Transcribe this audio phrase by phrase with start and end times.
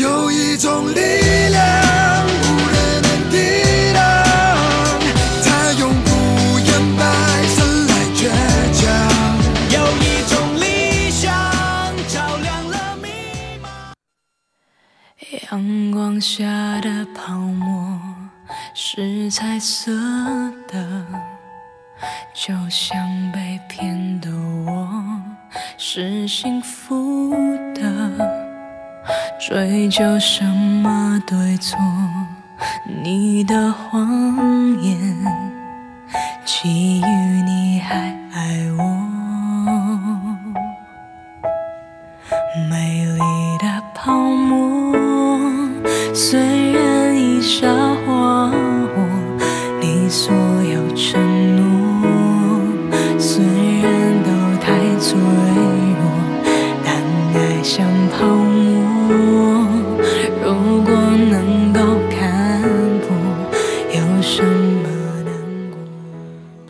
[0.00, 1.00] 有一种力
[1.50, 4.00] 量无人能抵挡，
[5.44, 7.02] 它永不言败
[7.48, 8.20] 生来倔
[8.72, 8.80] 强。
[9.68, 11.28] 有一种理想
[12.08, 13.08] 照亮了迷
[13.62, 13.92] 茫。
[15.52, 16.46] 阳光下
[16.80, 18.00] 的泡沫
[18.72, 19.92] 是彩色
[20.66, 21.04] 的，
[22.32, 22.98] 就像
[23.32, 24.30] 被骗的
[24.64, 25.20] 我
[25.76, 27.36] 是幸福
[27.74, 28.29] 的。
[29.40, 31.78] 追究什么对错？
[33.02, 34.06] 你的谎
[34.82, 34.98] 言，
[36.44, 39.09] 基于你还爱我。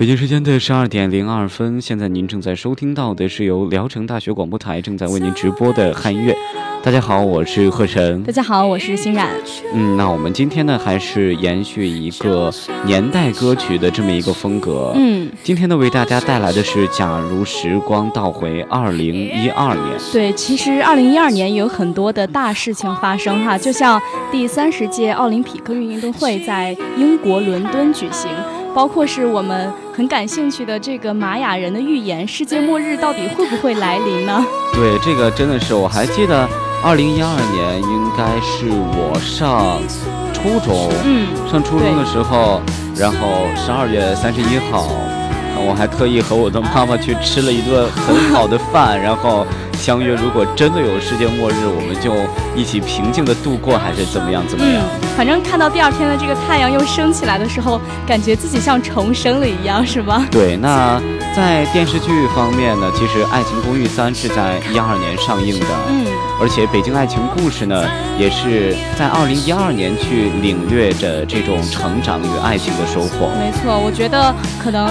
[0.01, 6.35] 北京时间的十二点零二分，现在您正在收听到的是由聊城大学广播台正在为您直播的汉音乐。
[6.83, 8.25] 大家好，我是贺晨。
[8.25, 9.29] 大家好，我是欣然。
[9.75, 12.51] 嗯，那我们今天呢，还是延续一个
[12.87, 14.95] 年代歌曲的这么一个风格。
[14.97, 19.99] 嗯，今天呢，为大家带来的是《假如时光倒回二零一二年》。
[20.15, 24.01] 对，其实二零一二年有很多的大事情发生哈，就像
[24.33, 28.31] 第三十届奥林匹克运动会在英国伦敦举行。
[28.75, 34.45] 包括是我们很感兴趣的这个玛雅人的预言，世界末日到底会不会来临呢？
[34.73, 36.49] 对，这个真的是，我还记得，
[36.83, 39.79] 二零一二年应该是我上
[40.33, 42.61] 初中，嗯，上初中的时候，
[42.97, 44.87] 然后十二月三十一号，
[45.57, 49.47] 我还特意和我的妈妈去吃了一顿很好的饭，然后。
[49.81, 52.13] 相约，如果真的有世界末日，我们就
[52.55, 54.47] 一起平静的度过，还是怎么样？
[54.47, 54.83] 怎么样？
[55.01, 60.27] 嗯，反正看到第二天的这个太阳又升起来的时候，感觉自己像重生了一样，是吗？
[60.31, 60.57] 对。
[60.59, 61.01] 那
[61.35, 62.91] 在电视剧方面呢？
[62.95, 66.05] 其实《爱情公寓三》是在一二年上映的，嗯，
[66.41, 67.85] 而且《北京爱情故事》呢，
[68.19, 73.29] 也是在二零一二年去领略着这种成长与爱情的收获。
[73.39, 74.89] 没错，我觉得可能。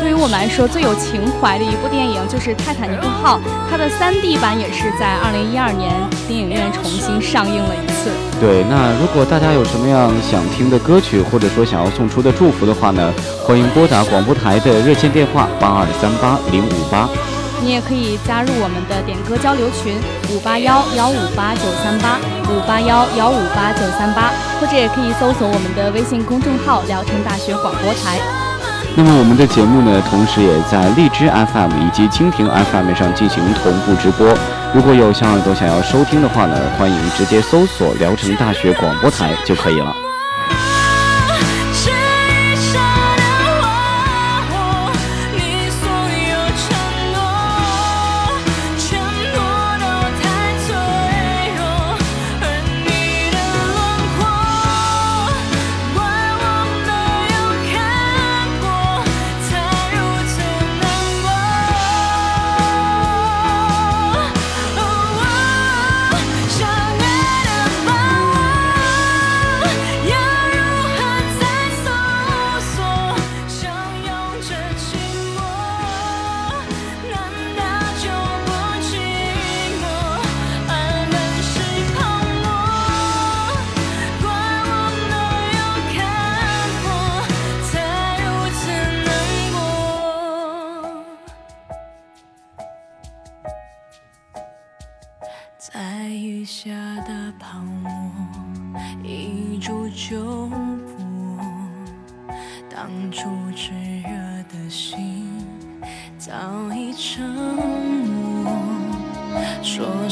[0.00, 3.38] 对于我们来说，最有情怀的一部电影就是《泰坦尼克号》，
[3.70, 5.92] 它的 3D 版也是在二零一二年
[6.26, 8.10] 电影院重新上映了一次。
[8.40, 13.12] 对，那如果大家有什么样想听的歌曲，或者说想要送出的祝福的话呢，
[13.46, 17.08] 欢迎拨打广播台的热线电话八二三八零五八。
[17.62, 19.94] 你也可以加入我们的点歌交流群
[20.34, 22.18] 五八幺幺五八九三八
[22.50, 28.18] 五八幺幺五八九三八，或者也可以搜索我们的微信公众号“聊城大学广播台”。
[28.94, 34.26] 那么我们的节目呢，同时也在荔枝 FM 以及蜻蜓 FM 上进行同步直播。
[34.74, 39.94] 如果有小耳朵想要收听的话呢，欢迎直接搜索聊城大学广播台就可以了。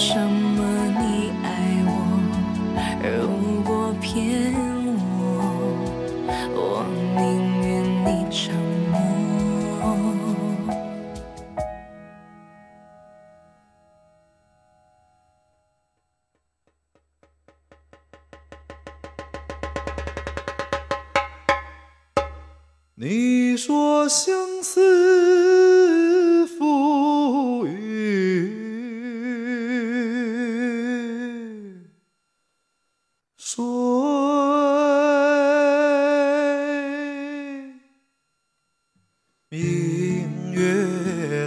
[0.02, 0.64] 什么
[0.98, 1.92] 你爱我
[3.04, 4.50] 如果骗
[5.18, 5.28] 我
[6.54, 7.20] 我宁
[7.60, 8.54] 愿你沉
[8.90, 9.20] 默。
[22.94, 25.09] 你说相思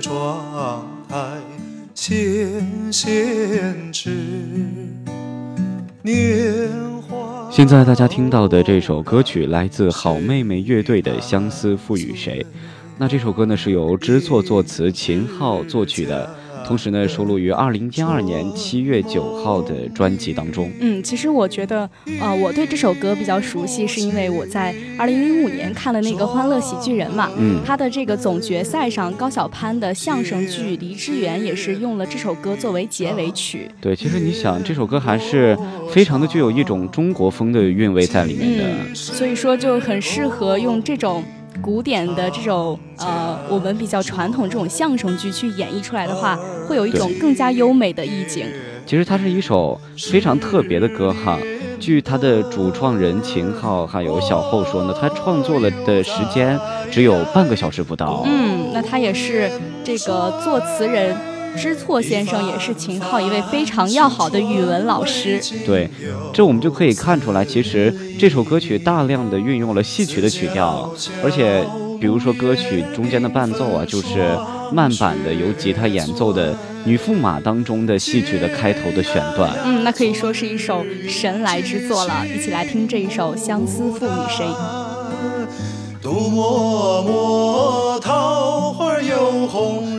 [0.04, 1.40] 窗台
[1.96, 4.10] 纤纤指，
[6.02, 6.70] 年。
[7.50, 12.42] 现在大家听到的这首歌曲来自好妹妹乐队的《相思赋予谁》，
[12.98, 16.36] 那这首歌呢是由知错作词，秦昊作曲的。
[16.66, 20.72] 同时呢，收录于二零一二年七月九号的专辑当中。
[20.80, 21.90] 嗯，其实我觉得，
[22.22, 27.30] 呃，我对这首歌比较熟悉，是因为我在二零零五年看了那个《欢乐喜剧人》嘛。
[27.38, 27.62] 嗯。
[27.66, 33.70] 他的这个总决赛上，高晓攀的相声剧《梨之园》也是用了这首歌作为结尾曲。
[33.82, 35.58] 对，其实你想，这首歌还是
[35.92, 38.64] 非常的具有一种中国风的韵味在里面的。
[38.64, 38.96] 嗯。
[38.96, 41.24] 所以说，就很适合用这种。
[41.62, 48.46] 古典的这种呃，我们比较传统这种相声剧去演绎出来的话，会有一种更加优美的意境。
[48.86, 49.80] 其实它是一首
[50.12, 51.38] 非常特别的歌哈。
[51.80, 56.58] 据他的主创人秦昊还有小后说呢，他创作了的时间
[56.90, 58.24] 只有半个小时不到。
[58.26, 59.52] 嗯，那他也是
[59.84, 61.16] 这个作词人。
[61.58, 65.42] 知错先生也是秦昊一位非常要好的语文老师。
[65.66, 65.90] 对，
[66.34, 71.66] 这我们就可以看出来，其实这首歌曲大量的运用了戏曲的曲调，而且
[72.00, 74.38] 比如说歌曲中间的伴奏啊，就是
[74.72, 76.54] 慢板的由吉他演奏的
[76.84, 79.54] 《女驸马》当中的戏曲的开头的选段。
[79.64, 82.26] 嗯，那可以说是一首神来之作了。
[82.28, 84.46] 一起来听这一首《相思赋予谁》。
[86.02, 89.93] 独默默，桃花又红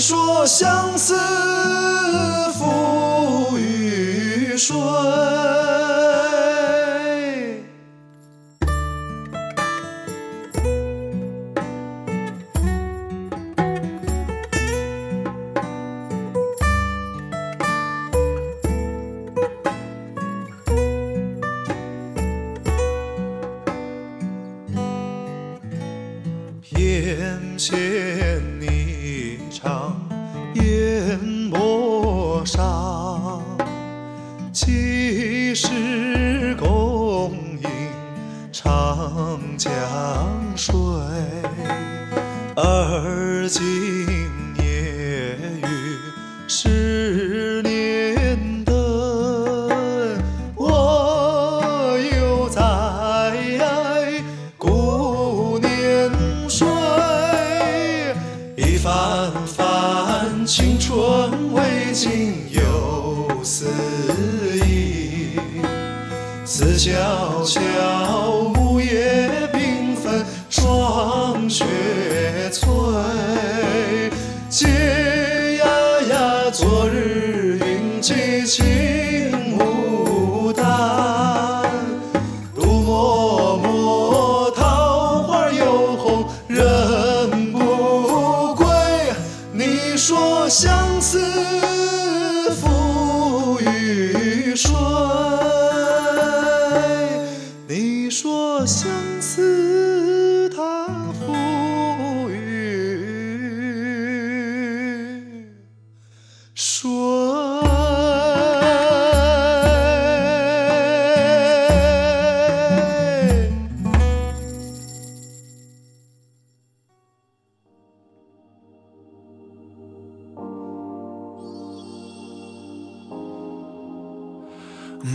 [0.00, 1.14] 说相思。
[66.82, 67.69] 悄悄，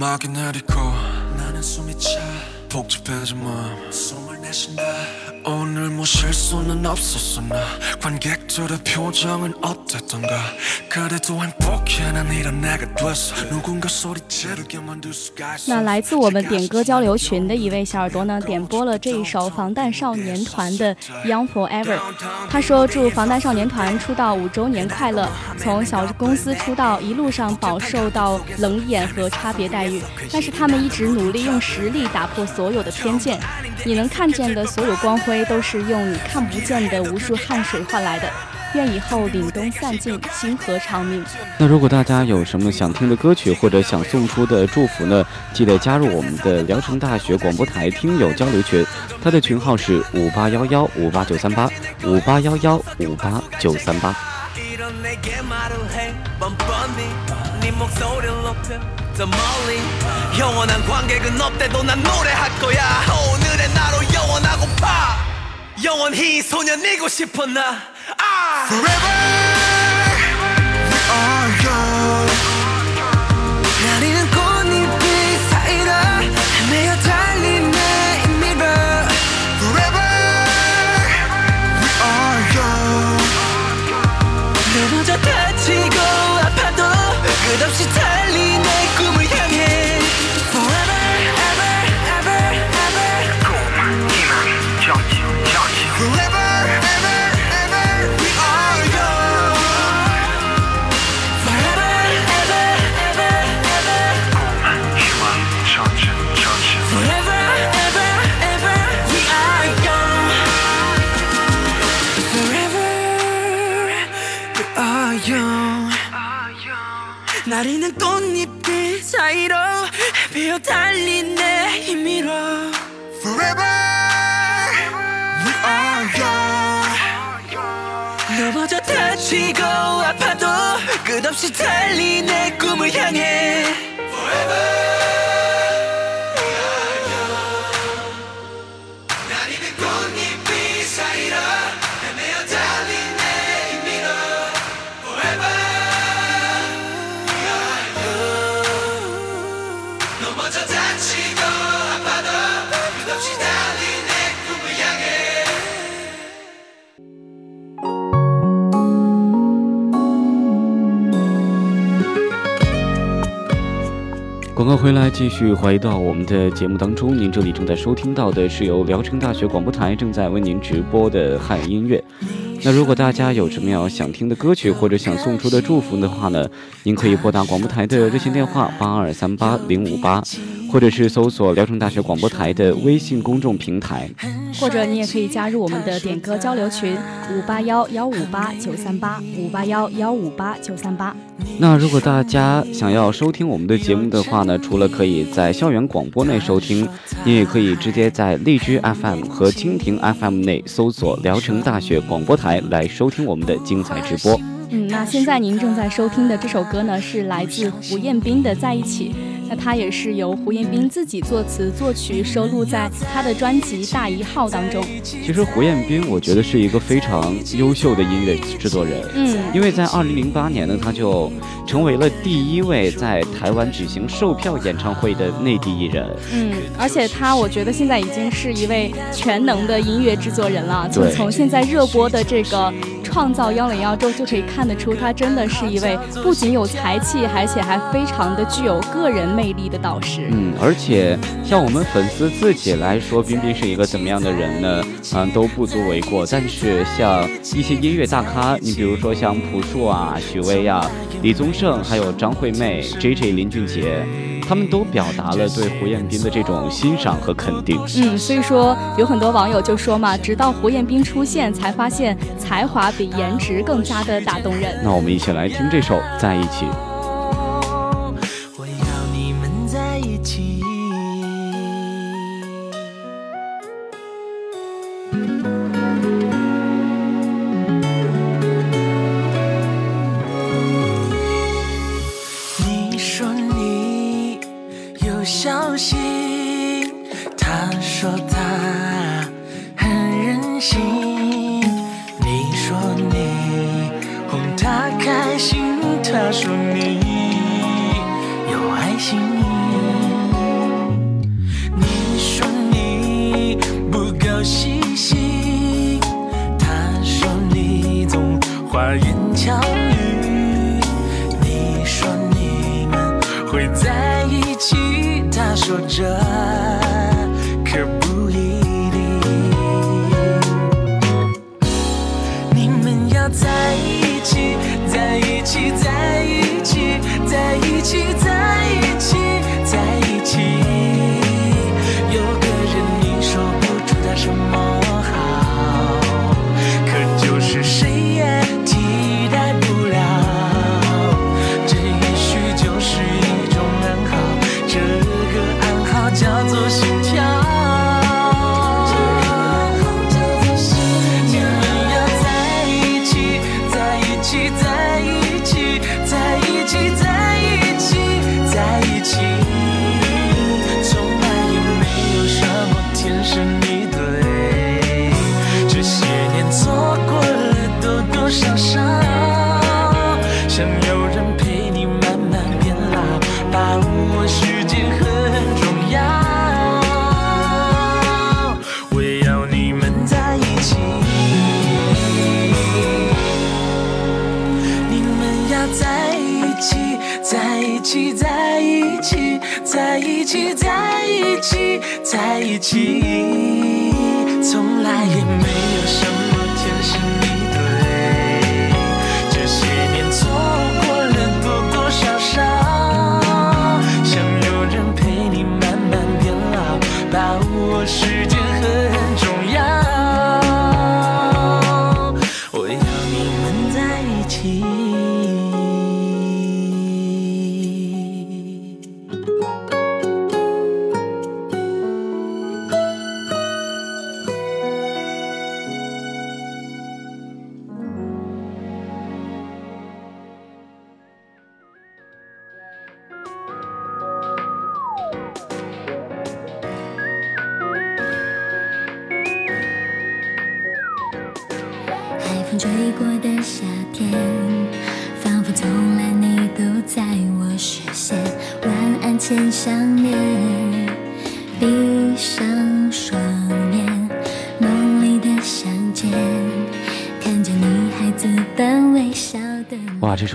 [0.06, 0.74] 음악이 내리고
[1.36, 2.10] 나는 숨이 차
[2.70, 3.92] 복잡해진 마음
[4.55, 4.83] 숨을 내쉰다
[5.45, 7.57] 오늘 뭐 실수는 없었어 나
[8.00, 10.29] 관객들의 표정은 어땠던가
[10.88, 21.99] 그래도 행복해 난 이런 내가 됐어 누군가 소리지르게 만들 수가 있어 那来自我们点歌交流群的一位小耳朵呢，点播了这一首防弹少年团的《Young Forever》。
[22.49, 25.29] 他说：“祝防弹少年团出道五周年快乐！
[25.59, 30.02] 从小公司出道，一路上饱受到冷眼和差别待遇，
[30.33, 33.40] 但是他们一直努力用实力打破所有的偏见。
[33.85, 38.30] 你能看见 的所有光辉。”都是用你看不见的无数汗水换来的。
[38.74, 41.24] 愿以后凛冬散尽，星河长明。
[41.58, 45.25] 那如果大家有什么想听的歌曲或者想送出的祝福呢？
[45.54, 48.86] 记得加入我们的聊城大学广播台听友交流群，
[49.24, 51.70] 它的群号是五八幺幺五八九三八
[52.04, 54.14] 五八幺幺五八九三八。
[59.15, 59.79] 저 멀리.
[60.38, 63.05] 영원한 관객은 없대도 난 노래할 거야.
[63.34, 65.25] 오늘의 나로 영원하고파.
[65.84, 67.81] 영원히 소년이고 싶어 나?
[68.17, 68.65] 아!
[68.67, 69.55] Forever
[164.86, 167.18] 回来，继续回到我们的节目当中。
[167.18, 172.04] 您这里正在收听到的是由聊城大学广播台正在为您直播的汉语音乐。
[172.63, 176.48] 那如果大家有什么要想听的歌曲或者想送出的祝福的话呢，
[176.84, 180.22] 您可以拨打广播台的热线电话八二三八零五八，
[180.75, 184.10] 或者是搜索聊城大学广播台的微信公众平台。
[184.60, 186.98] 或者你也可以加入我们的点歌交流群
[187.32, 191.15] 五八幺幺五八九三八五八幺幺五八九三八。
[191.60, 196.86] 那如果大家想要收听我们的节目的话呢，除了可以在校园广播内收听，
[197.24, 204.38] 你也可以直接在荔枝 FM 和蜻蜓 FM 内搜索聊城大学广播台来收听我们的精彩直播。
[204.72, 209.13] 嗯，那现在您正在收听的这首歌呢，是来自胡彦斌的《在一起》。
[209.48, 214.84] 那它也是由胡彦斌自己作词作曲，收录在他的专辑《大一号》当中。
[215.04, 219.02] 其实胡彦斌，我觉得是一个非常优秀的音乐制作人。
[219.16, 221.32] 嗯，因为在二零零八年呢，他就
[221.68, 226.06] 成为了第一位在台湾举行售票演唱会的内地艺人。
[226.34, 230.90] 嗯，而且他，我觉得现在已经是一位全能的音乐制作人了。
[230.90, 232.74] 就从现在热播的这个。
[233.04, 240.30] 创造幺零幺中就可以看得出，他真的是一位不仅有才气，而且还非常的具有个人魅力的导师。
[240.32, 244.84] 嗯，而且像我们粉丝自己来说，彬彬是一个怎么样的人呢？
[245.13, 246.25] 嗯，都不足为过。
[246.25, 250.89] 但是像一些音乐大咖，你比如说像朴树啊、许巍啊、
[251.22, 254.06] 李宗盛，还有张惠妹、J J 林俊杰。
[254.48, 257.82] 他们都表达了对胡彦斌的这种欣赏和肯定。
[257.98, 264.80] 嗯，所以说有很多网友就说嘛，直到胡彦斌出现，才发现才华比颜值更加的打动人。
[264.84, 266.65] 那我们一起来听这首《在一起》。
[308.75, 310.82] 花言巧语。
[311.39, 313.17] 你说你们
[313.48, 314.75] 会在一起，
[315.32, 316.03] 他说着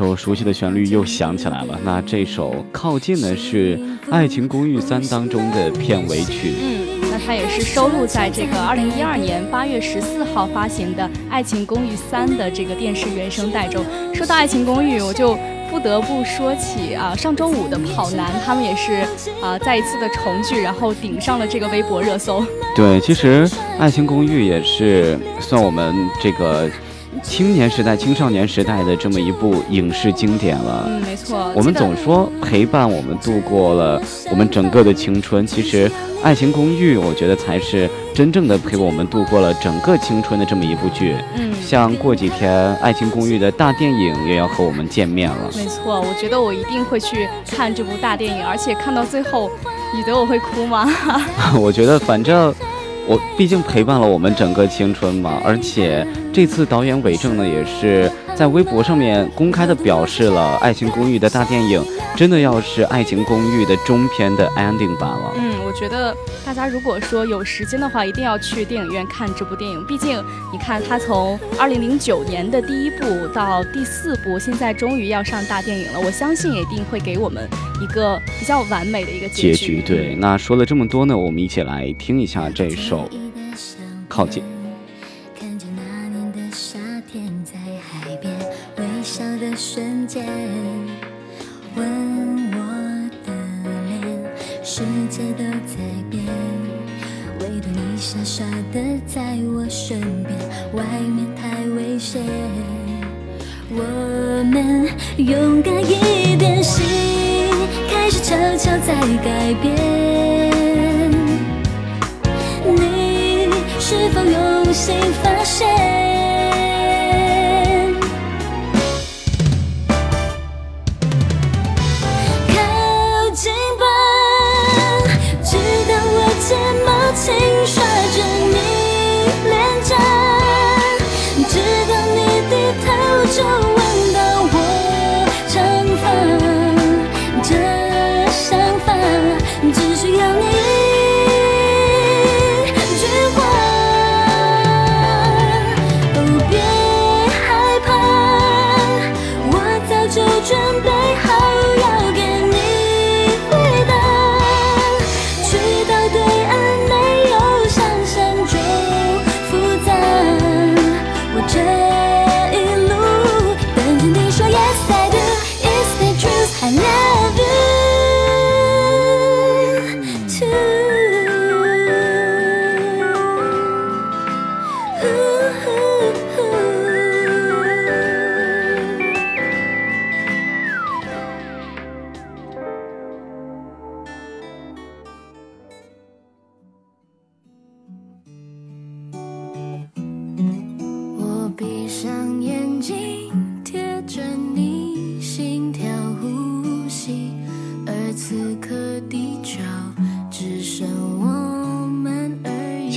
[0.01, 1.79] 首熟悉的旋律又响起来了。
[1.85, 3.77] 那这首《靠近》呢，是
[4.11, 6.55] 《爱情公寓三》当中的片尾曲。
[6.59, 13.85] 嗯，那它也是收录在这个二零一二年八月十四号发行的《爱情公寓三》的这个电视原声带中。
[14.15, 15.37] 说到《爱情公寓》，我就
[15.71, 19.07] 不得不说起啊，上周五的跑男，他们也是
[19.43, 22.43] 啊再一次的重聚，然后顶上了这个微博热搜。
[22.75, 23.47] 对，其实
[23.79, 26.71] 《爱情公寓》也是算我们这个
[27.23, 30.85] 青年时代、青少年时代的这么一部影视经典了。
[30.89, 31.51] 嗯，没错。
[31.55, 35.89] 我们总说陪伴我们度过了我们整个的青春，其实
[36.23, 41.15] 《爱情公寓》我觉得才是真正的陪我们度过了整个青春的这么一部剧。
[41.37, 45.51] 嗯，像过几天《爱情公寓》的大电影也要和我们见面了。
[45.57, 49.51] 没错，我觉得我一定会去看这部大电影，而且看到最后，
[49.95, 50.89] 你觉得我会哭吗？
[51.59, 52.55] 我觉得反正
[53.11, 61.85] 我毕竟陪伴了我们整个青春嘛，而且这次导演韦正呢也是在微博上面公开的表示了，《爱情公寓》的大电影
[62.17, 65.33] 真的要是《爱情公寓》的中篇的 ending 版了。
[65.37, 69.85] 嗯，我觉得大家如果说有时间的话，一定要去电影院看这部电影。
[69.87, 75.99] 毕竟，你看它从二零零九年的第一部到第四部，现在终于要上大电影了。
[75.99, 77.49] 我相信一定会给我们
[77.81, 79.81] 一个比较完美的一个结局。
[79.81, 83.09] 对，那说了这么多呢，我们一起来听一下这首
[84.09, 84.43] 《靠近》。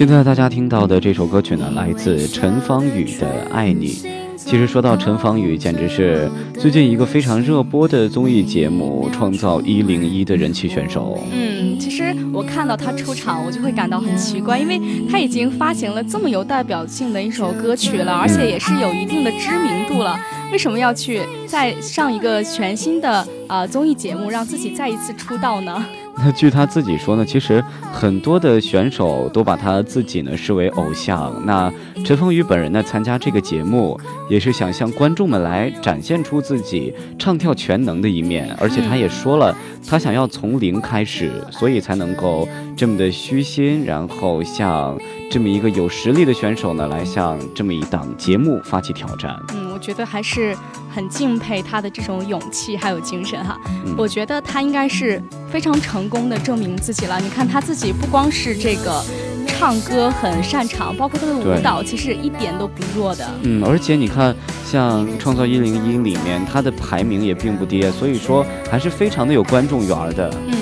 [0.06, 3.88] 现在大家听到的这首歌曲呢，来自陈芳宇的《爱你》。
[4.36, 11.18] 其实说到陈芳宇，简直是最近一个非常热播的综艺节目《创造一零一》的人气选手。
[11.32, 20.20] 嗯，其实我看到他出场，我就会感到很奇怪，因为他已经发行了这么有代表性的一首歌曲了，而且也是有一定的知名度了，
[20.52, 25.86] 为什么要去再上一个全新的呃综艺节目，让自己再一次出道呢？
[26.26, 31.34] 那据他自己说呢，其实很多的选手都把他自己呢视为偶像。
[31.46, 31.72] 那
[32.06, 38.56] 陈峰宇本人呢参加这个节目，也是想向观众们来展现出自己唱跳全能的一面。
[38.60, 39.56] 而且他也说了，
[39.86, 44.98] 他想要从零开始，所以才能够这么的虚心，然后向
[45.34, 49.36] 这么一个有实力的选手呢来向这么一档节目发起挑战。
[49.56, 50.56] 嗯，我觉得还是
[50.94, 53.60] 很敬佩他的这种勇气还有精神哈。
[53.68, 55.20] 嗯我觉得他应该是
[55.52, 57.20] 非常成功的证明自己了。
[57.20, 59.04] 你看他自己不光是这个
[59.48, 63.28] 唱歌很擅长，包括他的舞蹈其实一点都不弱的。
[63.42, 70.32] 嗯，而且你看，像《创造一零一》里面，他的排名也并不低，所以说还是非常的有观众缘的。
[70.48, 70.56] 嗯，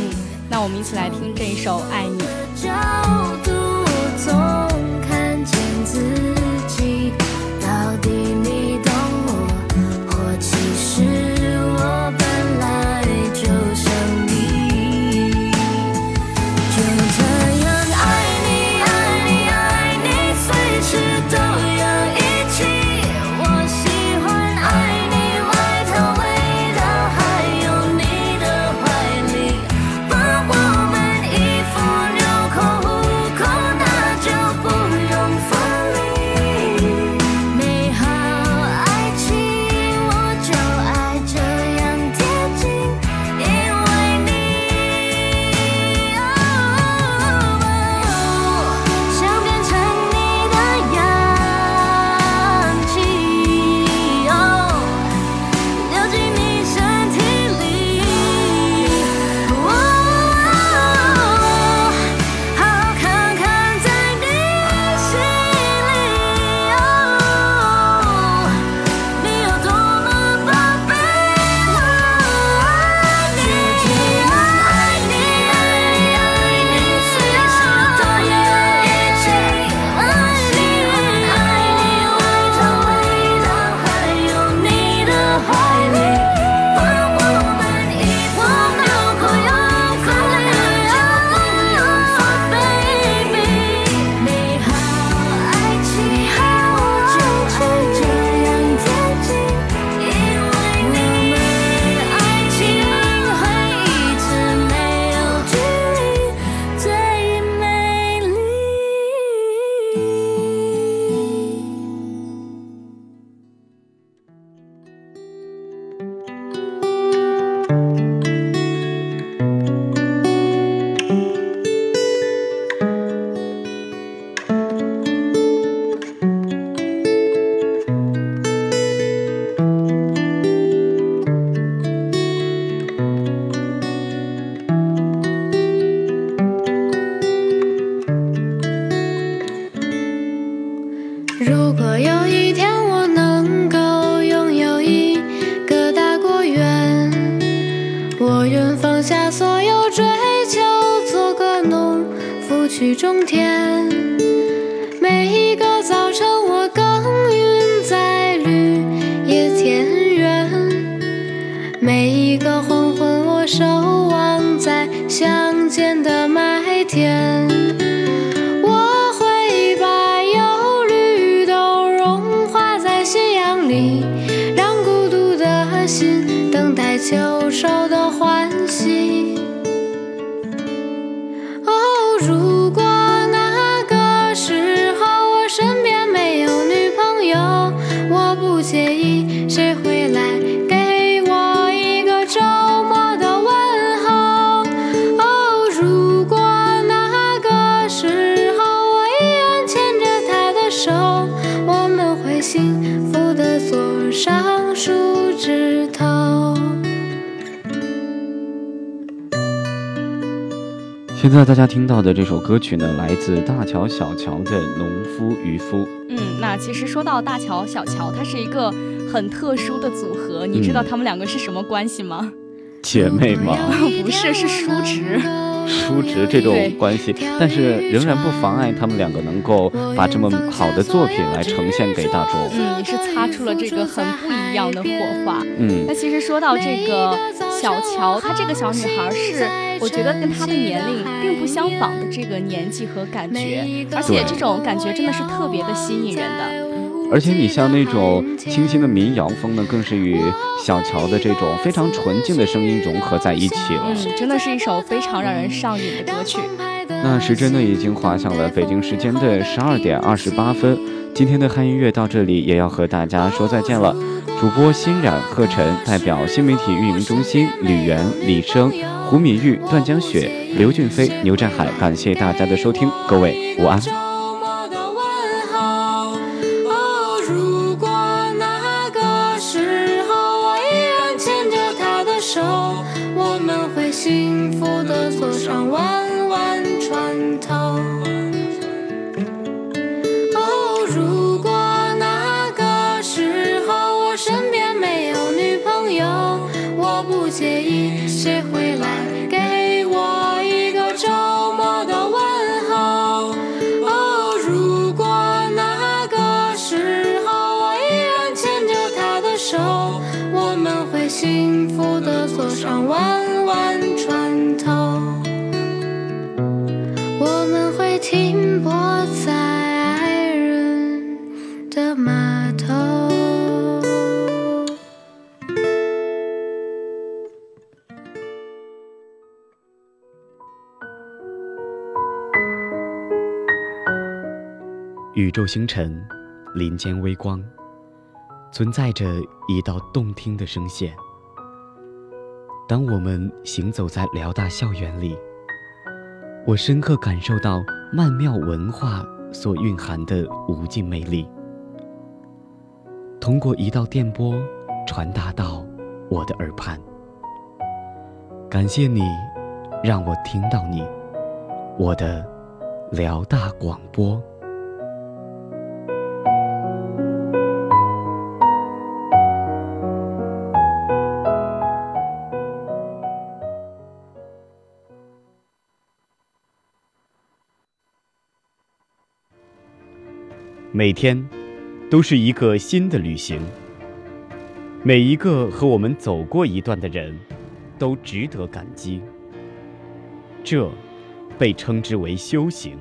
[0.49, 2.23] 那我们一起来听这一首《爱你》。
[163.53, 167.45] 守望在乡间的麦田。
[168.63, 174.05] 我会把忧虑都融化在夕阳里，
[174.55, 177.40] 让孤独的心等待秋
[211.32, 215.78] 现在大家听到的这首歌曲呢，来自大乔小乔的《农夫渔夫》。
[216.10, 218.70] 嗯，那其实说到大乔、小乔，它是一个
[219.13, 220.46] 很特殊的组合。
[220.46, 222.30] 你知道嗯他们两个是什么关系吗？
[222.82, 223.56] 姐妹吗？
[224.04, 225.22] 不是，是叔侄。
[225.67, 232.39] 叔侄这种关系，但是仍然不妨碍他们两个能够把这么好的作品来呈现给大众。
[232.54, 234.89] 嗯，也是擦出了这个很不一样的火
[235.26, 235.41] 花。
[235.58, 237.17] 嗯那其实说到这个
[237.62, 239.47] 小乔，她这个小女孩是，
[239.80, 246.70] 我觉得跟她的年龄并不相仿的这个年纪和感觉，而且这种感觉真的是特别的吸引人的。
[247.12, 250.17] 而且你像那种清新的民谣风呢，更是与
[250.63, 253.84] 小乔的这种非常纯净的声音融合在一起了。
[253.89, 256.39] 嗯，真的是一首非常让人上瘾的歌曲。
[256.88, 260.78] 那时针呢，已经划向了北京时间的十二点二十八分。
[261.13, 263.93] 今天的汉音乐到这里也要和大家说再见了。
[264.39, 268.71] 主播欣冉、贺晨代表新媒体运营中心吕媛、李生、
[269.10, 274.00] 胡敏玉、段江雪、刘俊飞、牛占海，感谢大家的收听，各位午安。
[335.21, 336.03] 宇宙星辰，
[336.55, 337.39] 林间微光，
[338.51, 339.05] 存在着
[339.47, 340.91] 一道动听的声线。
[342.67, 345.15] 当我们行走在辽大校园里，
[346.47, 347.62] 我深刻感受到
[347.93, 351.29] 曼妙文化所蕴含的无尽魅力。
[353.19, 354.34] 通过一道电波
[354.88, 355.63] 传达到
[356.10, 356.81] 我的耳畔。
[358.49, 359.03] 感谢你，
[359.84, 360.84] 让我听到你，
[361.77, 362.27] 我的
[362.91, 364.19] 辽大广播。
[380.73, 381.27] 每天
[381.89, 383.41] 都是一个新的旅行，
[384.84, 387.19] 每一个和我们走过一段的人，
[387.77, 389.01] 都值得感激。
[390.45, 390.71] 这
[391.38, 392.77] 被称之为修行。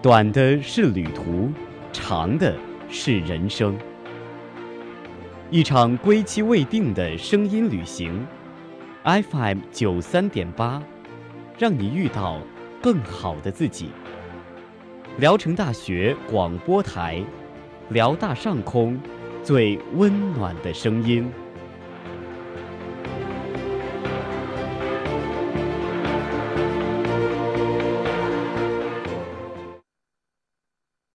[0.00, 1.50] 短的是旅途，
[1.92, 2.54] 长的
[2.88, 3.76] 是人生。
[5.50, 8.24] 一场归期未定的声音旅行
[9.02, 10.80] ，FM 九三点八，
[11.58, 12.40] 让你遇到
[12.80, 13.88] 更好的自己。
[15.18, 17.24] 聊城大学广播台，
[17.88, 19.00] 辽大上空
[19.42, 21.26] 最温暖的声音。